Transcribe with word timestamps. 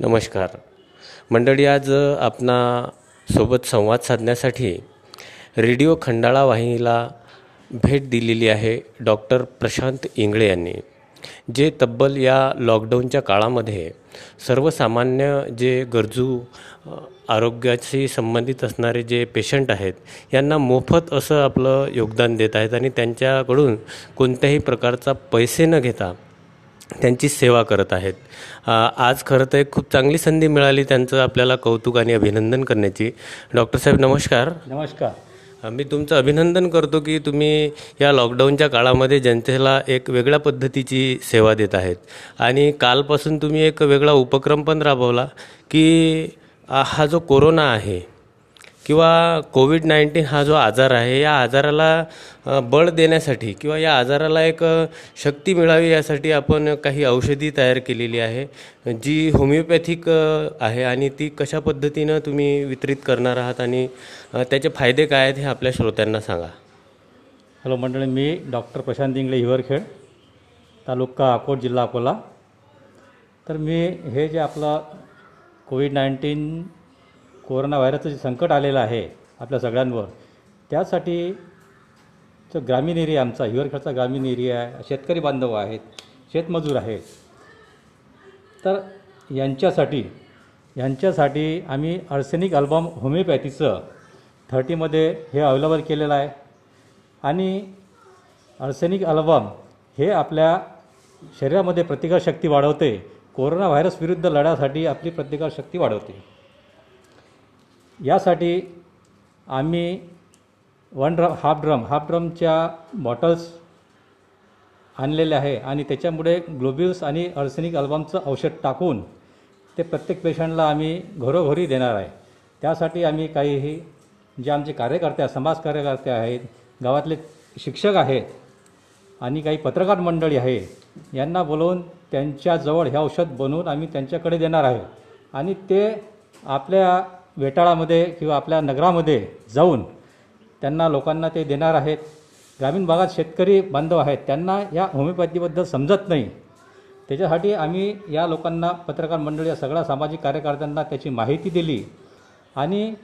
नमस्कार. 0.00 0.56
मंडळी 1.30 1.64
आज 1.64 1.90
आपणा 1.90 2.56
सोबत 3.28 3.66
संवाद 3.66 4.00
साधण्यासाठी 4.00 4.72
रेडिओ 5.58 5.94
खंडाळा 6.02 6.42
वाहिनीला 6.44 6.96
भेट 7.70 8.08
दिलेली 8.10 8.48
आहे 8.48 8.78
डॉक्टर 9.00 9.42
प्रशांत 9.60 10.06
इंगळे 10.16 10.48
यांनी 10.48 10.72
जे 11.54 11.70
तब्बल 11.80 12.16
या 12.16 12.36
लॉकडाऊनच्या 12.58 13.22
काळामध्ये 13.22 13.90
सर्वसामान्य 14.46 15.40
जे 15.58 15.82
गरजू 15.84 16.38
आरोग्याशी 17.28 18.06
संबंधित 18.08 18.64
असणारे 18.64 19.02
जे 19.02 19.24
पेशंट 19.24 19.70
आहेत 19.70 20.34
यांना 20.34 20.58
मोफत 20.58 21.12
असं 21.12 21.42
आपलं 21.42 21.88
योगदान 21.92 22.36
देत 22.36 22.56
आहेत 22.56 22.74
आणि 22.74 22.88
त्यांच्याकडून 22.88 23.76
कोणत्याही 24.16 24.58
प्रकारचा 24.58 25.12
पैसे 25.32 25.66
न 25.66 25.80
घेता 25.80 26.12
त्यांची 26.90 27.28
सेवा 27.28 27.62
करत 27.62 27.92
आहेत. 27.92 28.14
आज 28.96 29.22
खरं 29.26 29.44
तर 29.52 29.58
एक 29.58 29.70
खूप 29.72 29.92
चांगली 29.92 30.18
संधी 30.18 30.48
मिळाली 30.48 30.84
त्यांचं 30.84 31.20
आपल्याला 31.20 31.56
कौतुक 31.56 31.98
आणि 31.98 32.12
अभिनंदन 32.12 32.64
करण्याची. 32.64 33.10
डॉक्टर 33.54 33.78
साहेब 33.78 34.00
नमस्कार. 34.00 34.50
नमस्कार. 34.66 35.10
मी 35.70 35.84
तुमचं 35.84 36.16
अभिनंदन 36.16 36.68
करतो 36.68 37.00
की 37.00 37.18
तुम्ही 37.18 37.70
या 38.00 38.12
लॉकडाऊनच्या 38.12 38.68
काळामध्ये 38.68 39.18
जनतेला 39.20 39.80
एक 39.88 40.10
वेगळ्या 40.10 40.38
पद्धतीची 40.38 41.18
सेवा 41.22 41.54
देत 41.54 41.74
आहेत. 41.74 41.96
आणि 42.38 42.70
कालपासून 42.72 43.38
तुम्ही 43.38 43.62
एक 43.62 43.82
वेगळा 43.82 44.12
उपक्रम 44.12 44.62
पण 44.62 44.82
राबवला 44.82 45.26
की 45.70 46.28
हा 46.68 47.06
जो 47.06 47.18
कोरोना 47.18 47.72
आहे 47.72 48.00
किंवा 48.86 49.40
कोविड 49.52 49.84
नाईन्टीन 49.84 50.24
हा 50.24 50.42
जो 50.44 50.54
आजार 50.54 50.90
आहे 50.94 51.20
या 51.20 51.32
आजाराला 51.42 52.60
बळ 52.70 52.90
देण्यासाठी 52.90 53.52
किंवा 53.52 53.78
या 53.78 53.98
आजाराला 53.98 54.42
एक 54.42 54.62
शक्ती 55.22 55.54
मिळावी 55.54 55.90
यासाठी 55.90 56.32
आपण 56.32 56.74
काही 56.84 57.04
औषधी 57.04 57.50
तयार 57.56 57.78
केलेली 57.86 58.18
आहे 58.20 58.92
जी 58.94 59.30
होमिओपॅथिक 59.34 60.08
आहे 60.08 60.82
आणि 60.84 61.08
ती 61.18 61.28
कशा 61.38 61.60
पद्धतीनं 61.60 62.18
तुम्ही 62.26 62.64
वितरित 62.64 62.96
करणार 63.06 63.36
आहात 63.36 63.60
आणि 63.60 63.86
त्याचे 64.34 64.68
फायदे 64.68 65.06
काय 65.06 65.22
आहेत 65.22 65.38
हे 65.38 65.44
आपल्या 65.44 65.72
श्रोत्यांना 65.76 66.20
सांगा. 66.20 66.46
हॅलो 67.64 67.76
मंडळी 67.76 68.06
मी 68.06 68.38
डॉक्टर 68.50 68.80
प्रशांत 68.80 69.16
इंगळे 69.16 69.36
हिवरखेड 69.36 69.82
तालुका 70.86 71.32
अकोट 71.34 71.60
जिल्हा 71.60 71.82
अकोला. 71.82 72.14
तर 73.48 73.56
मी 73.56 73.86
हे 74.12 74.28
जे 74.28 74.38
आपलं 74.38 74.82
कोविड 75.68 75.92
नाईन्टीन 75.92 76.62
कोरोना 77.48 77.78
व्हायरसचं 77.78 78.10
जे 78.10 78.16
संकट 78.16 78.52
आलेलं 78.52 78.78
आहे 78.78 79.08
आपल्या 79.40 79.58
सगळ्यांवर 79.60 80.04
त्यासाठी 80.70 81.32
जो 82.50 82.60
ग्रामीण 82.60 82.96
एरिया 82.96 83.20
आमचा 83.20 83.44
हिवरखेडचा 83.44 83.90
ग्रामीण 83.92 84.24
एरिया 84.26 84.60
आहे 84.60 84.82
शेतकरी 84.88 85.20
बांधव 85.20 85.52
आहेत 85.54 85.80
शेतमजूर 86.32 86.76
आहेत 86.76 87.00
तर 88.64 88.80
यांच्यासाठी 89.30 90.02
यांच्यासाठी 90.76 91.60
आम्ही 91.68 91.98
अर्सेनिक 92.10 92.54
अल्बम 92.54 92.86
होमिओपॅथीचं 92.92 93.80
थर्टीमध्ये 94.50 95.08
हे 95.32 95.40
अवेलेबल 95.40 95.80
केलेलं 95.80 96.14
आहे. 96.14 96.28
आणि 97.22 97.60
अर्सेनिक 98.60 99.04
अल्बम 99.04 99.46
हे 99.98 100.10
आपल्या 100.10 100.58
शरीरामध्ये 101.40 101.82
प्रतिकारशक्ती 101.84 102.48
वाढवते. 102.48 102.96
कोरोना 103.34 103.68
व्हायरस 103.68 103.96
विरुद्ध 104.00 104.26
लढ्यासाठी 104.26 104.84
आपली 104.86 105.10
प्रतिकारशक्ती 105.10 105.78
वाढवते. 105.78 106.22
यासाठी 108.00 108.60
आम्ही 109.46 109.98
one 110.92 111.14
drum 111.16 111.32
half 111.42 111.60
drum 111.62 111.84
half 111.84 112.06
ड्रमच्या 112.06 112.68
बॉटल्स 112.94 113.48
आणलेले 114.96 115.34
आहे 115.34 115.56
आणि 115.58 115.84
त्याच्यामुळे 115.84 116.38
ग्लोब्युल्स 116.50 117.02
आणि 117.04 117.26
अर्सेनिक 117.36 117.76
अल्बमचं 117.76 118.20
औषध 118.26 118.50
टाकून 118.62 119.00
ते 119.76 119.82
प्रत्येक 119.82 120.22
पेशंटला 120.22 120.68
आम्ही 120.70 121.00
घरोघरी 121.18 121.66
देणार 121.66 121.94
आहे. 121.94 122.08
त्यासाठी 122.62 123.02
आम्ही 123.04 123.26
काहीही 123.28 123.78
जे 124.36 124.50
आमचे 124.50 124.72
कार्यकर्ते 124.72 125.22
आहेत 125.22 125.34
समाज 125.34 125.60
कार्यकर्ते 125.60 126.10
आहेत 126.10 126.40
गावातले 126.80 127.16
शिक्षक 127.56 127.96
आहेत 127.96 128.22
आणि 129.20 129.40
काही 129.40 129.56
पत्रकार 129.56 130.00
मंडळी 130.00 130.36
आहे 130.36 130.58
यांना 131.14 131.42
बोलवून 131.42 131.82
त्यांच्याजवळ 132.12 132.86
हे 132.88 132.96
औषध 132.98 133.36
बनवून 133.38 133.68
आम्ही 133.68 133.88
त्यांच्याकडे 133.92 134.38
देणार 134.38 134.64
आहे. 134.64 134.80
आणि 135.34 135.54
ते 135.70 135.88
आपल्या 136.46 137.02
वेटाळामध्ये 137.36 138.04
किंवा 138.04 138.36
आपल्या 138.36 138.60
नगरामध्ये 138.60 139.26
जाऊन 139.54 139.82
त्यांना 140.60 140.88
लोकांना 140.88 141.28
ते 141.28 141.44
देणार 141.44 141.74
आहेत. 141.74 141.98
ग्रामीण 142.60 142.86
भागात 142.86 143.08
शेतकरी 143.10 143.60
बांधव 143.60 143.98
आहेत. 143.98 144.18
त्यांना 144.26 144.60
या 144.72 144.88
होमिओपॅथीबद्दल 144.92 145.64
समजत 145.64 146.08
नाही. 146.08 146.28
त्याच्यासाठी 147.08 147.52
आम्ही 147.52 147.94
या 148.10 148.26
लोकांना 148.26 148.68
पत्रकार 148.68 149.18
मंडळी 149.18 149.48
या 149.48 149.56
सगळ्या 149.56 149.84
सामाजिक 149.84 150.20
कार्यकर्त्यांना 150.20 150.82
त्याची 150.82 151.08
माहिती 151.08 151.50
दिली. 151.50 151.84
आणि 152.56 152.94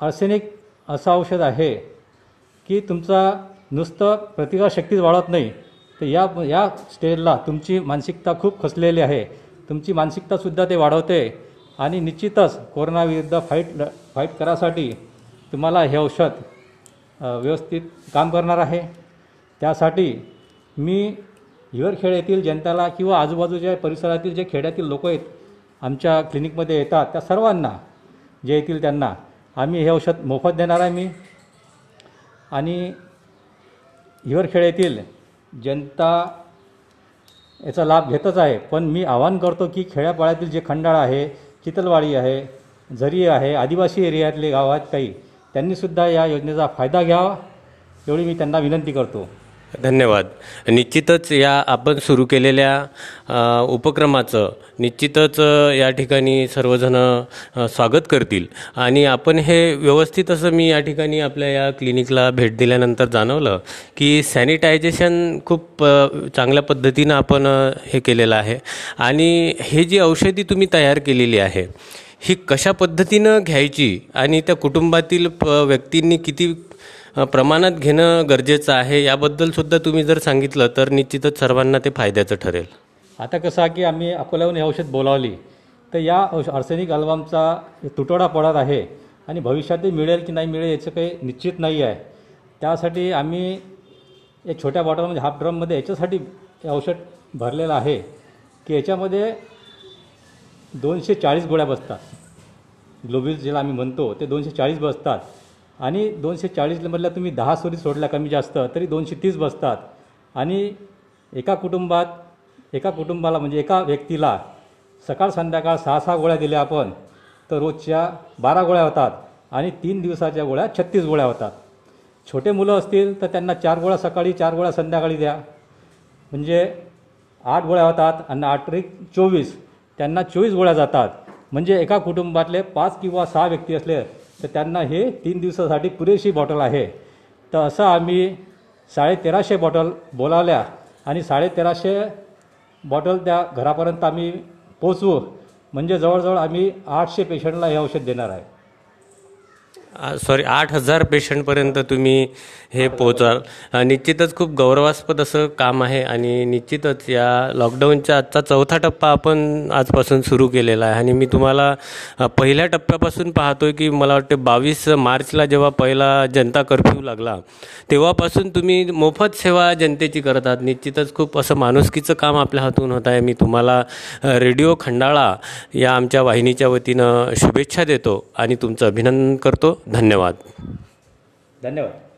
अर्सेनिक 0.00 0.54
असं 0.88 1.10
औषध 1.10 1.40
आहे 1.40 1.74
की 2.68 2.80
तुमचा 2.80 3.46
नुसतं 3.70 4.16
प्रतिकारशक्तीच 4.16 5.00
वाढत 5.00 5.28
नाही. 5.28 5.50
तर 6.00 6.04
या 6.04 6.26
या 6.44 6.68
स्टेजला 6.92 7.38
तुमची 7.46 7.78
मानसिकता 7.78 8.32
खूप 8.40 8.62
खचलेली 8.62 9.00
आहे. 9.00 9.24
तुमची 9.68 9.92
मानसिकतासुद्धा 9.92 10.64
ते 10.64 10.76
वाढवते. 10.76 11.47
आणि 11.78 12.00
निश्चितच 12.00 12.58
कोरोनाविरुद्ध 12.72 13.38
फाईट 13.48 13.66
ल- 13.76 13.84
फाईट 14.14 14.30
करासाठी 14.38 14.90
तुम्हाला 15.52 15.82
हे 15.82 15.96
औषध 15.96 16.30
व्यवस्थित 17.20 17.82
काम 18.14 18.30
करणार 18.30 18.58
आहे. 18.58 18.80
त्यासाठी 19.60 20.12
मी 20.76 21.02
हिवरखेड 21.72 22.12
येथील 22.14 22.42
जनतेला 22.42 22.88
किंवा 22.88 23.20
आजूबाजूच्या 23.20 23.76
परिसरातील 23.76 24.34
जे 24.34 24.44
खेड्यातील 24.52 24.84
लोक 24.84 25.06
आहेत 25.06 25.20
आमच्या 25.82 26.20
क्लिनिकमध्ये 26.22 26.78
येतात 26.78 27.06
त्या 27.06 27.20
सर्वांना 27.20 27.70
जे 28.46 28.54
येतील 28.54 28.80
त्यांना 28.80 29.12
आम्ही 29.56 29.82
हे 29.82 29.90
औषध 29.90 30.24
मोफत 30.24 30.50
देणार 30.56 30.80
आहे 30.80 30.90
मी. 30.90 31.08
आणि 32.52 32.92
हिवरखेड 34.24 34.62
येथील 34.64 34.98
जनता 35.52 36.10
याचा 37.60 37.84
लाभ 37.84 38.08
घेतच 38.08 38.38
आहे. 38.38 38.58
पण 38.58 38.84
मी 38.84 39.04
आवाहन 39.04 39.38
करतो 39.38 39.68
की 39.74 39.84
खेड्यापाड्यातील 39.90 40.50
जे 40.50 40.60
खंडाळा 40.66 40.98
आहे 40.98 41.28
चितलवाडी 41.64 42.14
आहे 42.14 42.42
झरी 42.90 43.26
आहे 43.26 43.54
आदिवासी 43.54 44.06
एरियातले 44.06 44.50
गाव 44.50 44.70
आहेत 44.70 44.86
काही 44.92 45.12
त्यांनीसुद्धा 45.54 46.06
या 46.06 46.26
योजनेचा 46.26 46.66
फायदा 46.66 47.02
घ्यावा 47.02 47.34
एवढी 48.08 48.24
मी 48.24 48.34
त्यांना 48.34 48.58
विनंती 48.58 48.92
करतो. 48.92 49.28
धन्यवाद. 49.72 50.26
निश्चितच 50.68 51.30
या 51.32 51.52
आपण 51.66 51.98
सुरू 52.06 52.24
केलेल्या 52.26 53.64
उपक्रमाचं 53.72 54.52
निश्चितच 54.80 55.38
या 55.78 55.90
ठिकाणी 55.90 56.46
सर्वजण 56.48 56.96
स्वागत 57.74 58.08
करतील. 58.10 58.46
आणि 58.76 59.04
आपण 59.04 59.38
हे 59.38 59.74
व्यवस्थित 59.74 60.30
असं 60.30 60.52
मी 60.52 60.68
या 60.70 60.80
ठिकाणी 60.80 61.20
आपल्या 61.20 61.48
या 61.48 61.70
क्लिनिकला 61.78 62.30
भेट 62.30 62.56
दिल्यानंतर 62.56 63.08
जाणवलं 63.12 63.58
की 63.96 64.22
सॅनिटायझेशन 64.22 65.38
खूप 65.46 65.84
चांगल्या 66.36 66.62
पद्धतीनं 66.62 67.14
आपण 67.14 67.46
हे 67.92 68.00
केलेलं 68.00 68.36
आहे. 68.36 68.58
आणि 68.98 69.54
हे 69.60 69.84
जी 69.84 69.98
औषधी 70.00 70.42
तुम्ही 70.42 70.66
तयार 70.72 70.98
केलेली 70.98 71.38
आहे 71.38 71.66
ही 72.20 72.34
कशा 72.48 72.70
पद्धतीनं 72.72 73.38
घ्यायची 73.46 73.98
आणि 74.14 74.40
त्या 74.40 74.54
कुटुंबातील 74.56 75.26
प 75.40 75.48
व्यक्तींनी 75.66 76.16
किती 76.16 76.52
प्रमाणात 77.24 77.72
घेणं 77.72 78.28
गरजेचं 78.28 78.72
आहे 78.72 79.02
याबद्दल 79.02 79.50
सुद्धा 79.50 79.78
तुम्ही 79.84 80.02
जर 80.04 80.18
सांगितलं 80.18 80.68
तर 80.76 80.88
निश्चितच 80.88 81.38
सर्वांना 81.38 81.78
ते 81.78 81.90
फायद्याचं 81.96 82.36
ठरेल. 82.42 82.64
आता 83.18 83.38
कसं 83.38 83.62
आहे 83.62 83.70
की 83.74 83.84
आम्ही 83.84 84.12
अकोल्याहून 84.12 84.56
हे 84.56 84.62
औषध 84.62 84.90
बोलावली 84.90 85.34
तर 85.92 85.98
या 85.98 86.26
औष 86.32 86.48
अर्सेनिक 86.48 86.90
अल्बमचा 86.92 87.42
तुटवडा 87.96 88.26
पडत 88.26 88.56
आहे 88.56 88.80
आणि 89.28 89.40
भविष्यातही 89.40 89.90
मिळेल 89.90 90.24
की 90.24 90.32
नाही 90.32 90.46
मिळेल 90.46 90.70
याचं 90.70 90.90
काही 90.90 91.10
निश्चित 91.22 91.58
नाही 91.58 91.82
आहे. 91.82 91.94
त्यासाठी 92.60 93.10
आम्ही 93.12 93.58
या 94.44 94.58
छोट्या 94.62 94.82
बॉटलमध्ये 94.82 95.22
हाफ 95.22 95.38
ड्रममध्ये 95.38 95.76
याच्यासाठी 95.76 96.16
हे 96.64 96.68
औषध 96.70 97.02
भरलेलं 97.34 97.74
आहे 97.74 97.98
की 98.66 98.74
याच्यामध्ये 98.74 99.32
दोनशे 100.72 101.14
चाळीस 101.14 101.46
गोळ्या 101.46 101.66
बसतात. 101.66 101.98
ग्लोबिल्स 103.06 103.42
ज्याला 103.42 103.58
आम्ही 103.58 103.74
म्हणतो 103.74 104.12
ते 104.20 104.26
दोनशे 104.26 104.50
चाळीस 104.50 104.78
बसतात. 104.78 105.18
आणि 105.78 106.08
दोनशे 106.12 106.48
चाळीसमधल्या 106.48 107.10
तुम्ही 107.10 107.30
दहा 107.30 107.54
सोरी 107.56 107.76
सोडल्या 107.76 108.08
कमी 108.08 108.28
जास्त 108.28 108.58
तरी 108.74 108.86
दोनशे 108.86 109.16
तीस 109.22 109.36
बसतात. 109.36 109.76
आणि 110.34 110.72
एका 111.32 111.54
कुटुंबात 111.54 112.74
एका 112.74 112.90
कुटुंबाला 112.90 113.38
म्हणजे 113.38 113.58
एका 113.58 113.80
व्यक्तीला 113.82 114.38
सकाळ 115.04 115.30
संध्याकाळ 115.30 115.76
सहा 115.76 115.98
सहा 116.00 116.16
गोळ्या 116.16 116.36
दिल्या 116.36 116.60
आपण 116.60 116.90
तर 117.50 117.58
रोजच्या 117.58 118.08
बारा 118.40 118.62
गोळ्या 118.62 118.82
होतात 118.82 119.10
आणि 119.50 119.70
तीन 119.82 120.00
दिवसाच्या 120.00 120.44
गोळ्या 120.44 120.66
छत्तीस 120.78 121.04
गोळ्या 121.04 121.26
होतात. 121.26 121.50
छोटे 122.26 122.52
मुलं 122.52 122.78
असतील 122.78 123.20
तर 123.20 123.26
त्यांना 123.26 123.54
चार 123.54 123.78
गोळ्या 123.78 123.98
सकाळी 123.98 124.32
चार 124.32 124.54
गोळ्या 124.54 124.72
संध्याकाळी 124.72 125.16
द्या. 125.16 125.36
म्हणजे 126.32 126.74
आठ 127.44 127.64
गोळ्या 127.66 127.84
होतात 127.84 128.22
आणि 128.28 128.46
आठ 128.46 128.66
त्रिक 128.66 128.90
चोवीस 129.16 129.56
त्यांना 129.98 130.22
चोवीस 130.22 130.52
गोळ्या 130.54 130.72
जातात. 130.74 131.08
म्हणजे 131.52 131.80
एका 131.80 131.98
कुटुंबातले 131.98 132.62
पाच 132.62 133.00
किंवा 133.00 133.24
सहा 133.26 133.46
व्यक्ती 133.46 133.74
असले 133.74 134.02
तर 134.42 134.46
त्यांना 134.46 134.80
हे 134.80 135.10
तीन 135.24 135.40
दिवसासाठी 135.40 135.88
पुरेशी 135.88 136.30
बॉटल 136.30 136.60
आहे. 136.60 136.86
तर 137.52 137.58
असं 137.58 137.84
आम्ही 137.84 138.36
साडेतेराशे 138.90 139.56
बॉटल 139.56 139.90
बोलावल्या 140.12 140.64
आणि 141.06 141.22
साडेतेराशे 141.22 142.02
बॉटल 142.84 143.18
त्या 143.18 143.42
घरापर्यंत 143.56 144.04
आम्ही 144.04 144.30
पोचवू 144.80 145.20
म्हणजे 145.72 145.98
जवळजवळ 145.98 146.36
आम्ही 146.36 146.70
आठशे 146.86 147.24
पेशंटला 147.24 147.66
हे 147.66 147.76
औषध 147.76 148.04
देणार 148.04 148.30
आहे. 148.30 148.42
सॉरी 150.26 150.42
आठ 150.42 150.72
हजार 150.72 151.02
पेशंटपर्यंत 151.02 151.78
तुम्ही 151.90 152.26
हे 152.74 152.86
पोहोचाल. 152.88 153.38
निश्चितच 153.86 154.34
खूप 154.36 154.50
गौरवास्पद 154.56 155.20
असं 155.20 155.46
काम 155.58 155.82
आहे 155.82 156.02
आणि 156.02 156.44
निश्चितच 156.44 157.08
या 157.08 157.28
लॉकडाऊनच्या 157.54 158.16
आजचा 158.18 158.40
चौथा 158.40 158.78
टप्पा 158.78 159.10
आपण 159.10 159.68
आजपासून 159.72 160.20
सुरू 160.22 160.48
केलेला 160.48 160.86
आहे. 160.86 160.98
आणि 160.98 161.12
मी 161.12 161.26
तुम्हाला 161.26 161.74
पहिल्या 162.36 162.66
टप्प्यापासून 162.66 163.30
पाहतो 163.30 163.64
आहे 163.64 163.74
की 163.74 163.88
मला 163.90 164.14
वाटते 164.14 164.34
बावीस 164.34 164.86
मार्चला 164.88 165.46
जेव्हा 165.46 165.68
पहिला 165.78 166.26
जनता 166.34 166.62
कर्फ्यू 166.62 167.00
लागला 167.02 167.36
तेव्हापासून 167.90 168.48
तुम्ही 168.48 168.84
मोफत 168.90 169.36
सेवा 169.36 169.72
जनतेची 169.74 170.20
करत 170.20 170.46
आहात. 170.46 170.62
निश्चितच 170.62 171.14
खूप 171.14 171.38
असं 171.38 171.56
माणुसकीचं 171.56 172.14
काम 172.14 172.36
आपल्या 172.36 172.64
हातून 172.64 172.92
होत 172.92 173.08
आहे. 173.08 173.20
मी 173.20 173.32
तुम्हाला 173.32 173.82
रेडिओ 174.24 174.74
खंडाळा 174.80 175.34
या 175.74 175.92
आमच्या 175.92 176.22
वाहिनीच्या 176.22 176.68
वतीनं 176.68 177.34
शुभेच्छा 177.36 177.84
देतो 177.84 178.24
आणि 178.38 178.54
तुमचं 178.62 178.86
अभिनंदन 178.86 179.36
करतो. 179.36 179.77
धन्यवाद. 179.88 180.36
धन्यवाद. 181.62 182.00